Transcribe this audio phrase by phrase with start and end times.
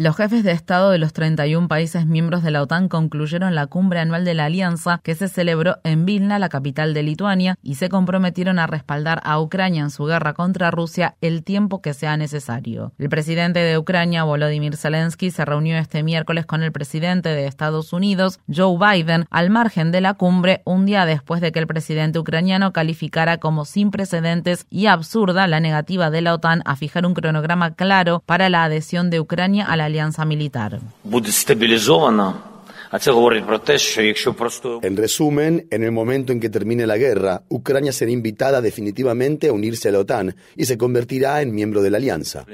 [0.00, 3.98] Los jefes de Estado de los 31 países miembros de la OTAN concluyeron la cumbre
[3.98, 7.88] anual de la alianza que se celebró en Vilna, la capital de Lituania, y se
[7.88, 12.92] comprometieron a respaldar a Ucrania en su guerra contra Rusia el tiempo que sea necesario.
[12.96, 17.92] El presidente de Ucrania, Volodymyr Zelensky, se reunió este miércoles con el presidente de Estados
[17.92, 22.20] Unidos, Joe Biden, al margen de la cumbre, un día después de que el presidente
[22.20, 27.14] ucraniano calificara como sin precedentes y absurda la negativa de la OTAN a fijar un
[27.14, 30.80] cronograma claro para la adhesión de Ucrania a la alianza militar.
[34.82, 39.52] En resumen, en el momento en que termine la guerra, Ucrania será invitada definitivamente a
[39.52, 42.46] unirse a la OTAN y se convertirá en miembro de la alianza.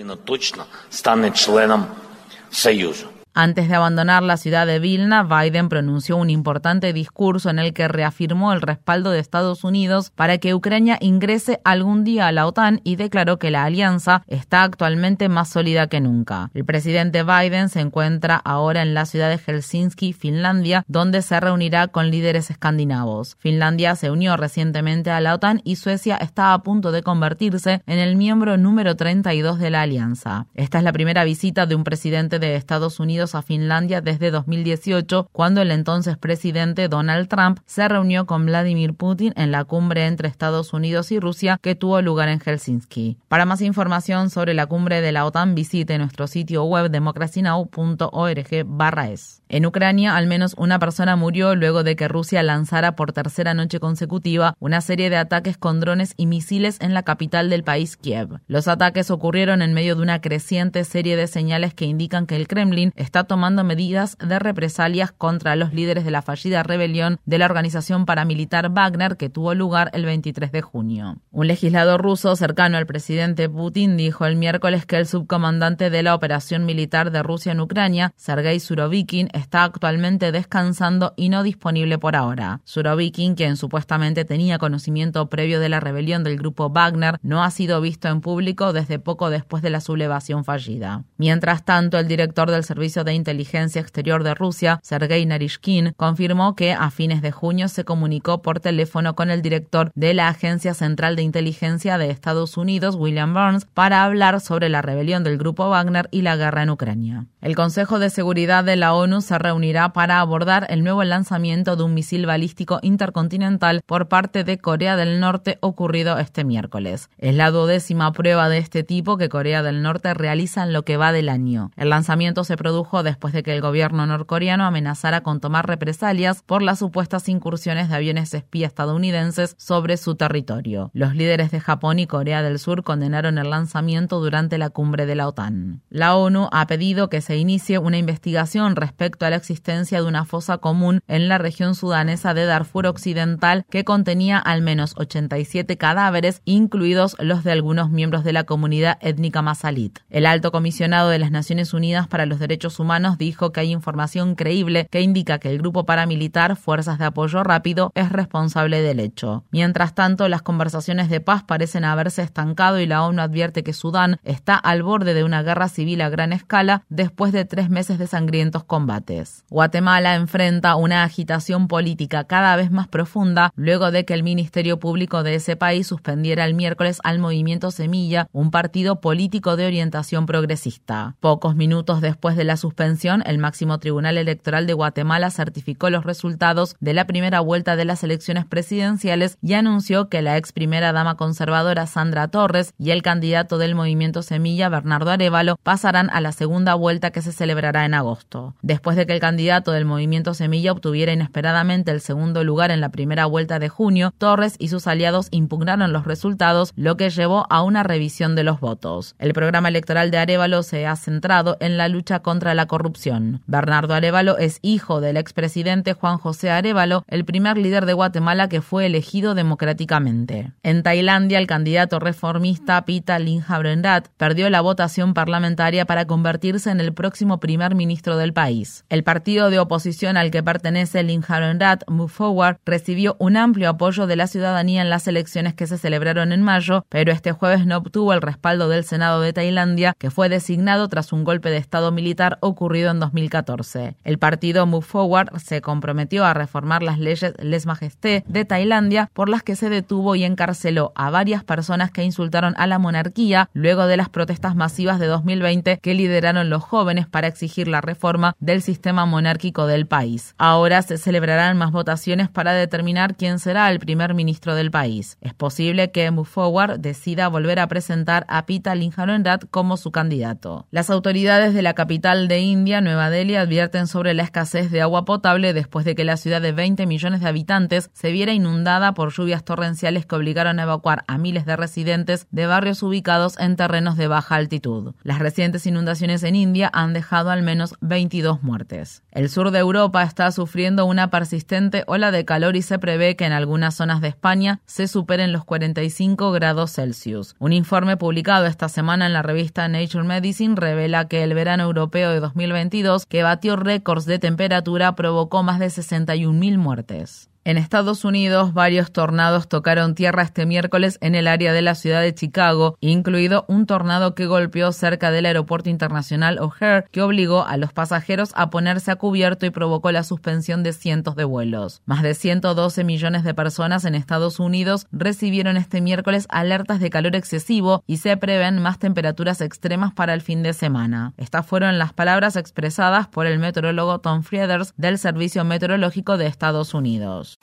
[3.37, 7.89] Antes de abandonar la ciudad de Vilna, Biden pronunció un importante discurso en el que
[7.89, 12.81] reafirmó el respaldo de Estados Unidos para que Ucrania ingrese algún día a la OTAN
[12.85, 16.53] y declaró que la alianza está actualmente más sólida que nunca.
[16.55, 21.89] El presidente Biden se encuentra ahora en la ciudad de Helsinki, Finlandia, donde se reunirá
[21.89, 23.37] con líderes escandinavos.
[23.41, 27.99] Finlandia se unió recientemente a la OTAN y Suecia está a punto de convertirse en
[27.99, 30.47] el miembro número 32 de la alianza.
[30.55, 35.31] Esta es la primera visita de un presidente de Estados Unidos a Finlandia desde 2018,
[35.33, 40.29] cuando el entonces presidente Donald Trump se reunió con Vladimir Putin en la cumbre entre
[40.29, 43.17] Estados Unidos y Rusia que tuvo lugar en Helsinki.
[43.29, 49.43] Para más información sobre la cumbre de la OTAN, visite nuestro sitio web democracynow.org/es.
[49.49, 53.79] En Ucrania, al menos una persona murió luego de que Rusia lanzara por tercera noche
[53.79, 58.41] consecutiva una serie de ataques con drones y misiles en la capital del país, Kiev.
[58.49, 62.49] Los ataques ocurrieron en medio de una creciente serie de señales que indican que el
[62.49, 67.45] Kremlin está tomando medidas de represalias contra los líderes de la fallida rebelión de la
[67.45, 71.19] organización paramilitar Wagner que tuvo lugar el 23 de junio.
[71.31, 76.17] Un legislador ruso cercano al presidente Putin dijo el miércoles que el subcomandante de la
[76.17, 82.17] operación militar de Rusia en Ucrania, Sergei Surovikin, está actualmente descansando y no disponible por
[82.17, 82.61] ahora.
[82.65, 87.81] Surovikin, quien supuestamente tenía conocimiento previo de la rebelión del grupo Wagner, no ha sido
[87.81, 91.05] visto en público desde poco después de la sublevación fallida.
[91.17, 96.73] Mientras tanto, el director del Servicio de Inteligencia Exterior de Rusia, Sergei Narishkin, confirmó que
[96.73, 101.17] a fines de junio se comunicó por teléfono con el director de la Agencia Central
[101.17, 106.09] de Inteligencia de Estados Unidos, William Burns, para hablar sobre la rebelión del grupo Wagner
[106.11, 107.27] y la guerra en Ucrania.
[107.41, 111.83] El Consejo de Seguridad de la ONU se reunirá para abordar el nuevo lanzamiento de
[111.83, 117.11] un misil balístico intercontinental por parte de Corea del Norte ocurrido este miércoles.
[117.19, 120.97] Es la duodécima prueba de este tipo que Corea del Norte realiza en lo que
[120.97, 121.71] va del año.
[121.77, 126.63] El lanzamiento se produjo después de que el gobierno norcoreano amenazara con tomar represalias por
[126.63, 130.91] las supuestas incursiones de aviones espía estadounidenses sobre su territorio.
[130.95, 135.17] Los líderes de Japón y Corea del Sur condenaron el lanzamiento durante la cumbre de
[135.17, 135.83] la OTAN.
[135.91, 140.59] La ONU ha pedido que se inicie una investigación respecto la existencia de una fosa
[140.59, 147.17] común en la región sudanesa de Darfur Occidental que contenía al menos 87 cadáveres, incluidos
[147.19, 149.99] los de algunos miembros de la comunidad étnica masalit.
[150.11, 154.35] El alto comisionado de las Naciones Unidas para los Derechos Humanos dijo que hay información
[154.35, 159.45] creíble que indica que el grupo paramilitar Fuerzas de Apoyo Rápido es responsable del hecho.
[159.51, 164.19] Mientras tanto, las conversaciones de paz parecen haberse estancado y la ONU advierte que Sudán
[164.25, 168.07] está al borde de una guerra civil a gran escala después de tres meses de
[168.07, 169.45] sangrientos combates.
[169.51, 175.23] Guatemala enfrenta una agitación política cada vez más profunda luego de que el Ministerio Público
[175.23, 181.17] de ese país suspendiera el miércoles al Movimiento Semilla, un partido político de orientación progresista.
[181.21, 186.77] Pocos minutos después de la suspensión, el máximo Tribunal Electoral de Guatemala certificó los resultados
[186.81, 191.19] de la primera vuelta de las elecciones presidenciales y anunció que la ex primera dama
[191.19, 196.75] conservadora Sandra Torres y el candidato del Movimiento Semilla, Bernardo Arevalo, pasarán a la segunda
[196.75, 198.55] vuelta que se celebrará en agosto.
[198.63, 202.89] Después de que el candidato del movimiento Semilla obtuviera inesperadamente el segundo lugar en la
[202.89, 207.63] primera vuelta de junio, Torres y sus aliados impugnaron los resultados, lo que llevó a
[207.63, 209.17] una revisión de los votos.
[209.19, 213.43] El programa electoral de Arevalo se ha centrado en la lucha contra la corrupción.
[213.47, 218.63] Bernardo Arevalo es hijo del expresidente Juan José Arevalo, el primer líder de Guatemala que
[218.63, 220.53] fue elegido democráticamente.
[220.63, 226.93] En Tailandia, el candidato reformista Pita Limjaroenrat perdió la votación parlamentaria para convertirse en el
[226.93, 228.85] próximo primer ministro del país.
[228.89, 234.17] El partido de oposición al que pertenece Limjaroenrat, Move Forward, recibió un amplio apoyo de
[234.17, 238.13] la ciudadanía en las elecciones que se celebraron en mayo, pero este jueves no obtuvo
[238.13, 242.39] el respaldo del Senado de Tailandia, que fue designado tras un golpe de Estado militar
[242.45, 243.97] ocurrido en 2014.
[244.05, 249.29] El partido Move Forward se comprometió a reformar las leyes Les Majesté de Tailandia, por
[249.29, 253.87] las que se detuvo y encarceló a varias personas que insultaron a la monarquía luego
[253.87, 258.63] de las protestas masivas de 2020 que lideraron los jóvenes para exigir la reforma del
[258.63, 260.35] sistema monárquico del país.
[260.39, 265.17] Ahora se celebrarán más votaciones para determinar quién será el primer ministro del país.
[265.21, 270.67] Es posible que Move Forward decida volver a presentar a Pita Limjaroenrat como su candidato.
[270.71, 275.05] Las autoridades de la capital de India, Nueva Delhi, advierten sobre la escasez de agua
[275.05, 279.13] potable después de que la ciudad de 20 millones de habitantes se viera inundada por
[279.13, 283.97] lluvias torrenciales que obligaron a evacuar a miles de residentes de barrios ubicados en terrenos
[283.97, 284.95] de baja altitud.
[285.03, 289.03] Las recientes inundaciones en India han dejado al menos 22 muertes.
[289.11, 293.27] El sur de Europa está sufriendo una persistente ola de calor y se prevé que
[293.27, 297.35] en algunas zonas de España se superen los 45 grados Celsius.
[297.39, 302.11] Un informe publicado esta semana en la revista Nature Medicine revela que el verano europeo
[302.11, 307.31] de 2022, que batió récords de temperatura, provocó más de 61.000 muertes.
[307.47, 312.01] En Estados Unidos, varios tornados tocaron tierra este miércoles en el área de la ciudad
[312.01, 317.59] de Chicago, incluido un tornado que golpeó cerca del aeropuerto internacional O'Hare, que obligó a
[317.59, 321.83] los pasajeros a ponerse a cubierto y provocó la suspensión de cientos de vuelos.
[321.85, 327.15] Más de 112 millones de personas en Estados Unidos recibieron este miércoles alertas de calor
[327.15, 331.13] excesivo y se prevén más temperaturas extremas para el fin de semana.
[331.19, 336.73] Estas fueron las palabras expresadas por el meteorólogo Tom Frieders del Servicio Meteorológico de Estados
[336.73, 337.34] Unidos.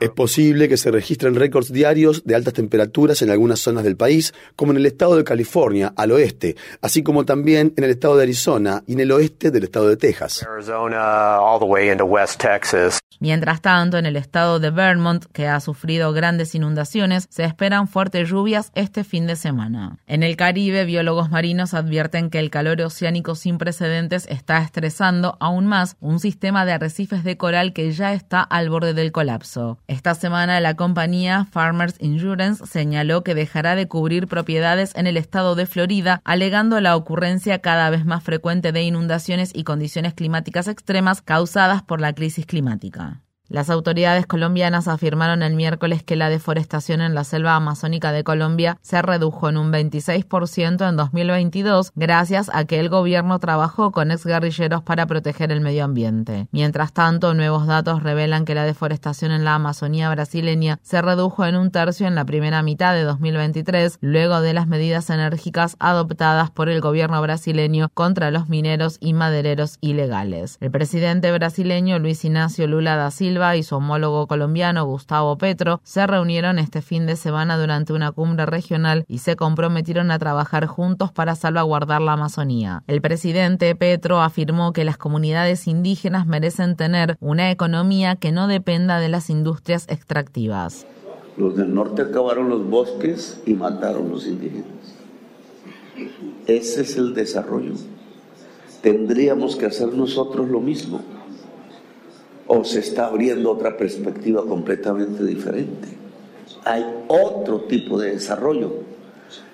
[0.00, 4.34] Es posible que se registren récords diarios de altas temperaturas en algunas zonas del país,
[4.56, 8.24] como en el estado de California, al oeste, así como también en el estado de
[8.24, 10.46] Arizona y en el oeste del estado de Texas.
[13.20, 18.28] Mientras tanto, en el estado de Vermont, que ha sufrido grandes inundaciones, se esperan fuertes
[18.28, 19.98] lluvias este fin de semana.
[20.08, 25.36] En el Caribe, biólogos marinos advierten que el calor oceánico sin precedentes está estresando
[25.66, 29.78] más un sistema de arrecifes de coral que ya está al borde del colapso.
[29.86, 35.54] Esta semana la compañía Farmers Insurance señaló que dejará de cubrir propiedades en el estado
[35.54, 41.22] de Florida, alegando la ocurrencia cada vez más frecuente de inundaciones y condiciones climáticas extremas
[41.22, 43.20] causadas por la crisis climática.
[43.48, 48.78] Las autoridades colombianas afirmaron el miércoles que la deforestación en la selva amazónica de Colombia
[48.80, 54.82] se redujo en un 26% en 2022 gracias a que el gobierno trabajó con exguerrilleros
[54.82, 56.48] para proteger el medio ambiente.
[56.50, 61.56] Mientras tanto, nuevos datos revelan que la deforestación en la Amazonía brasileña se redujo en
[61.56, 66.70] un tercio en la primera mitad de 2023 luego de las medidas enérgicas adoptadas por
[66.70, 70.56] el gobierno brasileño contra los mineros y madereros ilegales.
[70.60, 76.06] El presidente brasileño Luis Ignacio Lula da Silva y su homólogo colombiano Gustavo Petro se
[76.06, 81.10] reunieron este fin de semana durante una cumbre regional y se comprometieron a trabajar juntos
[81.10, 82.84] para salvaguardar la Amazonía.
[82.86, 89.00] El presidente Petro afirmó que las comunidades indígenas merecen tener una economía que no dependa
[89.00, 90.86] de las industrias extractivas.
[91.36, 94.66] Los del norte acabaron los bosques y mataron los indígenas.
[96.46, 97.74] Ese es el desarrollo.
[98.82, 101.00] Tendríamos que hacer nosotros lo mismo
[102.54, 105.88] o se está abriendo otra perspectiva completamente diferente.
[106.64, 108.74] Hay otro tipo de desarrollo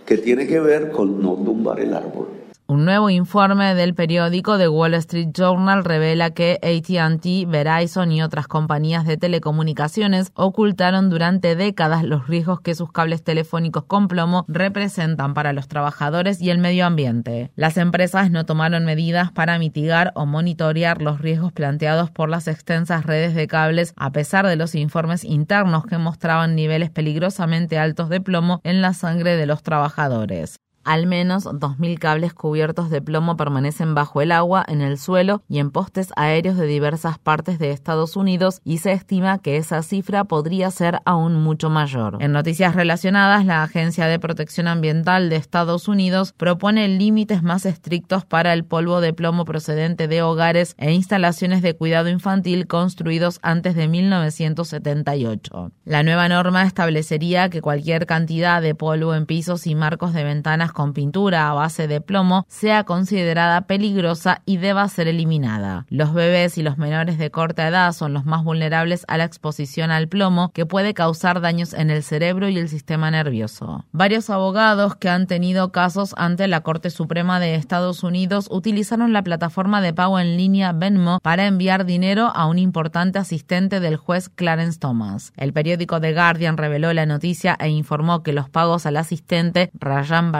[0.05, 2.27] que tiene que ver con no tumbar el árbol.
[2.71, 8.47] Un nuevo informe del periódico The Wall Street Journal revela que ATT, Verizon y otras
[8.47, 15.33] compañías de telecomunicaciones ocultaron durante décadas los riesgos que sus cables telefónicos con plomo representan
[15.33, 17.51] para los trabajadores y el medio ambiente.
[17.57, 23.07] Las empresas no tomaron medidas para mitigar o monitorear los riesgos planteados por las extensas
[23.07, 28.21] redes de cables a pesar de los informes internos que mostraban niveles peligrosamente altos de
[28.21, 30.61] plomo en la sangre de los trabajadores.
[30.85, 35.59] Al menos 2.000 cables cubiertos de plomo permanecen bajo el agua, en el suelo y
[35.59, 40.25] en postes aéreos de diversas partes de Estados Unidos y se estima que esa cifra
[40.25, 42.17] podría ser aún mucho mayor.
[42.21, 48.25] En noticias relacionadas, la Agencia de Protección Ambiental de Estados Unidos propone límites más estrictos
[48.25, 53.75] para el polvo de plomo procedente de hogares e instalaciones de cuidado infantil construidos antes
[53.75, 55.73] de 1978.
[55.85, 60.68] La nueva norma establecería que cualquier cantidad de polvo en pisos y marcos de ventanas
[60.73, 65.87] con pintura a base de plomo sea considerada peligrosa y deba ser eliminada.
[65.89, 69.91] Los bebés y los menores de corta edad son los más vulnerables a la exposición
[69.91, 73.85] al plomo que puede causar daños en el cerebro y el sistema nervioso.
[73.93, 79.23] Varios abogados que han tenido casos ante la Corte Suprema de Estados Unidos utilizaron la
[79.23, 84.29] plataforma de pago en línea Venmo para enviar dinero a un importante asistente del juez
[84.29, 85.33] Clarence Thomas.
[85.37, 90.33] El periódico The Guardian reveló la noticia e informó que los pagos al asistente Rajan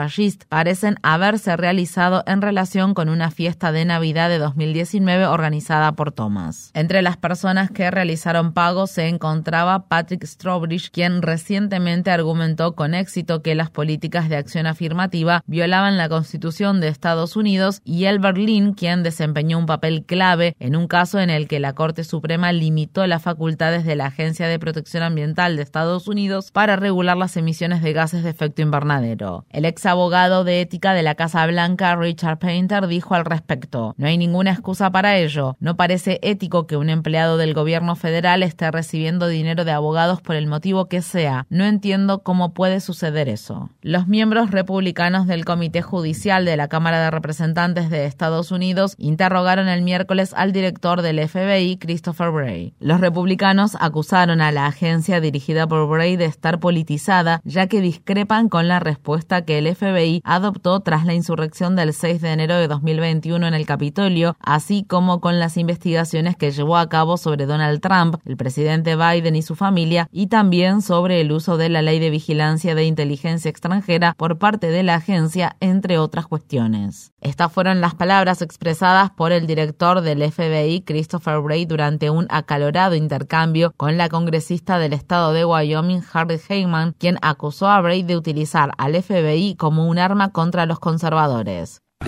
[0.49, 6.71] Parecen haberse realizado en relación con una fiesta de Navidad de 2019 organizada por Thomas.
[6.73, 13.41] Entre las personas que realizaron pagos se encontraba Patrick Strawbridge, quien recientemente argumentó con éxito
[13.41, 18.73] que las políticas de acción afirmativa violaban la Constitución de Estados Unidos, y Elbert Lynn,
[18.73, 23.07] quien desempeñó un papel clave en un caso en el que la Corte Suprema limitó
[23.07, 27.81] las facultades de la Agencia de Protección Ambiental de Estados Unidos para regular las emisiones
[27.81, 29.45] de gases de efecto invernadero.
[29.49, 34.07] El ex abogado de ética de la Casa Blanca, Richard Painter, dijo al respecto, no
[34.07, 35.55] hay ninguna excusa para ello.
[35.59, 40.35] No parece ético que un empleado del gobierno federal esté recibiendo dinero de abogados por
[40.35, 41.45] el motivo que sea.
[41.49, 43.69] No entiendo cómo puede suceder eso.
[43.83, 49.67] Los miembros republicanos del Comité Judicial de la Cámara de Representantes de Estados Unidos interrogaron
[49.67, 52.73] el miércoles al director del FBI, Christopher Bray.
[52.79, 58.49] Los republicanos acusaron a la agencia dirigida por Bray de estar politizada, ya que discrepan
[58.49, 62.67] con la respuesta que el FBI adoptó tras la insurrección del 6 de enero de
[62.67, 67.81] 2021 en el Capitolio, así como con las investigaciones que llevó a cabo sobre Donald
[67.81, 71.99] Trump, el presidente Biden y su familia, y también sobre el uso de la ley
[71.99, 77.11] de vigilancia de inteligencia extranjera por parte de la agencia, entre otras cuestiones.
[77.21, 82.95] Estas fueron las palabras expresadas por el director del FBI, Christopher Bray, durante un acalorado
[82.95, 88.15] intercambio con la congresista del estado de Wyoming, Harry Heyman, quien acusó a Bray de
[88.15, 91.81] utilizar al FBI como un arma contra los conservadores.
[92.01, 92.05] Uh,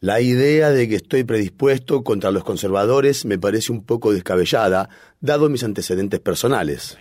[0.00, 4.88] la idea de que estoy predispuesto contra los conservadores me parece un poco descabellada,
[5.20, 6.96] dado mis antecedentes personales.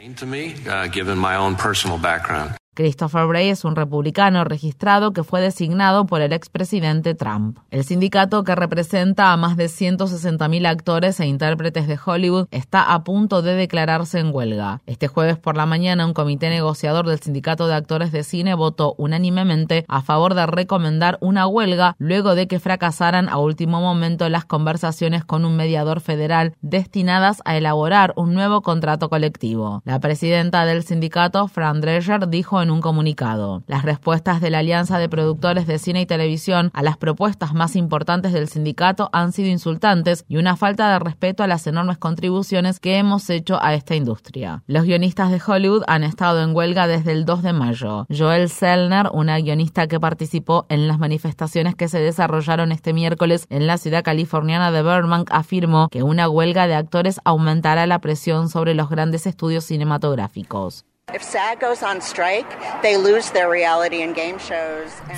[2.73, 7.57] Christopher Bray es un republicano registrado que fue designado por el expresidente Trump.
[7.69, 13.03] El sindicato que representa a más de 160.000 actores e intérpretes de Hollywood está a
[13.03, 14.79] punto de declararse en huelga.
[14.85, 18.95] Este jueves por la mañana un comité negociador del sindicato de actores de cine votó
[18.97, 24.45] unánimemente a favor de recomendar una huelga luego de que fracasaran a último momento las
[24.45, 29.81] conversaciones con un mediador federal destinadas a elaborar un nuevo contrato colectivo.
[29.83, 33.63] La presidenta del sindicato, Fran Drescher, dijo en un comunicado.
[33.67, 37.75] Las respuestas de la Alianza de Productores de Cine y Televisión a las propuestas más
[37.75, 42.79] importantes del sindicato han sido insultantes y una falta de respeto a las enormes contribuciones
[42.79, 44.63] que hemos hecho a esta industria.
[44.67, 48.05] Los guionistas de Hollywood han estado en huelga desde el 2 de mayo.
[48.09, 53.67] Joel Selner, una guionista que participó en las manifestaciones que se desarrollaron este miércoles en
[53.67, 58.73] la ciudad californiana de Burbank, afirmó que una huelga de actores aumentará la presión sobre
[58.73, 60.85] los grandes estudios cinematográficos.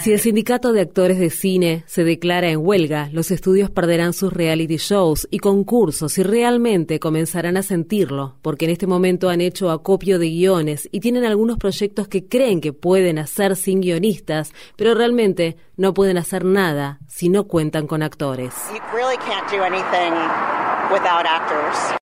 [0.02, 4.34] Si el sindicato de actores de cine se declara en huelga, los estudios perderán sus
[4.34, 9.72] reality shows y concursos y realmente comenzarán a sentirlo, porque en este momento han hecho
[9.72, 14.96] acopio de guiones y tienen algunos proyectos que creen que pueden hacer sin guionistas, pero
[14.96, 18.54] realmente no pueden hacer nada si no cuentan con actores.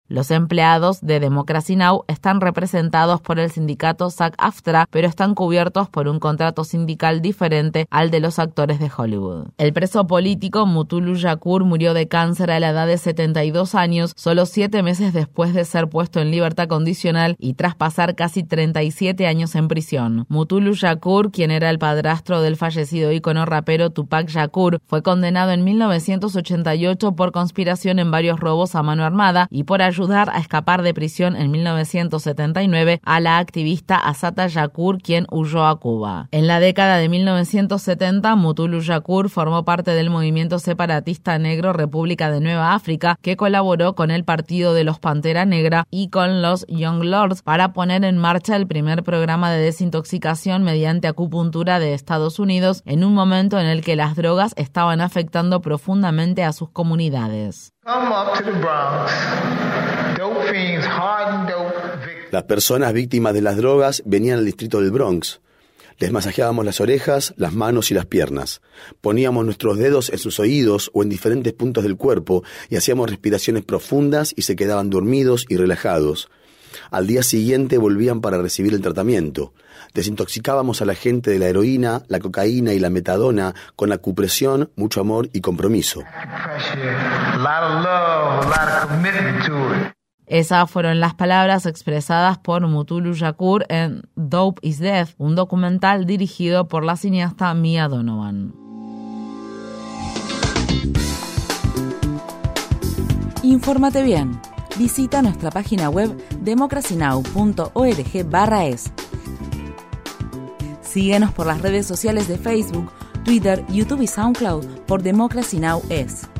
[0.07, 2.05] Los empleados de Democracy Now!
[2.09, 8.11] están representados por el sindicato SAG-AFTRA, pero están cubiertos por un contrato sindical diferente al
[8.11, 9.47] de los actores de Hollywood.
[9.57, 14.45] El preso político Mutulu Yakur murió de cáncer a la edad de 72 años, solo
[14.45, 19.55] siete meses después de ser puesto en libertad condicional y tras pasar casi 37 años
[19.55, 20.27] en prisión.
[20.29, 25.65] Mutulu Yakur, quien era el padrastro del fallecido ícono rapero Tupac Yakur, fue condenado en
[25.65, 30.93] 1988 por conspiración en varios robos a mano armada y por ayudar a escapar de
[30.93, 36.27] prisión en 1979 a la activista Asata Yakur, quien huyó a Cuba.
[36.33, 42.41] En la década de 1970, Mutulu Yakur formó parte del movimiento separatista negro República de
[42.41, 47.05] Nueva África, que colaboró con el Partido de los Pantera Negra y con los Young
[47.05, 52.83] Lords para poner en marcha el primer programa de desintoxicación mediante acupuntura de Estados Unidos
[52.85, 57.75] en un momento en el que las drogas estaban afectando profundamente a sus comunidades.
[62.31, 65.41] Las personas víctimas de las drogas venían al distrito del Bronx.
[65.99, 68.61] Les masajeábamos las orejas, las manos y las piernas.
[69.01, 73.65] Poníamos nuestros dedos en sus oídos o en diferentes puntos del cuerpo y hacíamos respiraciones
[73.65, 76.29] profundas y se quedaban dormidos y relajados.
[76.91, 79.53] Al día siguiente volvían para recibir el tratamiento.
[79.95, 85.01] Desintoxicábamos a la gente de la heroína, la cocaína y la metadona con acupresión, mucho
[85.01, 86.03] amor y compromiso.
[90.27, 96.67] Esas fueron las palabras expresadas por Mutulu Yakur en Dope is Death, un documental dirigido
[96.67, 98.55] por la cineasta Mia Donovan.
[103.43, 104.41] Infórmate bien.
[104.79, 108.93] Visita nuestra página web democracynow.org/es.
[110.81, 112.91] Síguenos por las redes sociales de Facebook,
[113.25, 115.83] Twitter, YouTube y SoundCloud por Democracy Now!
[115.91, 116.31] es.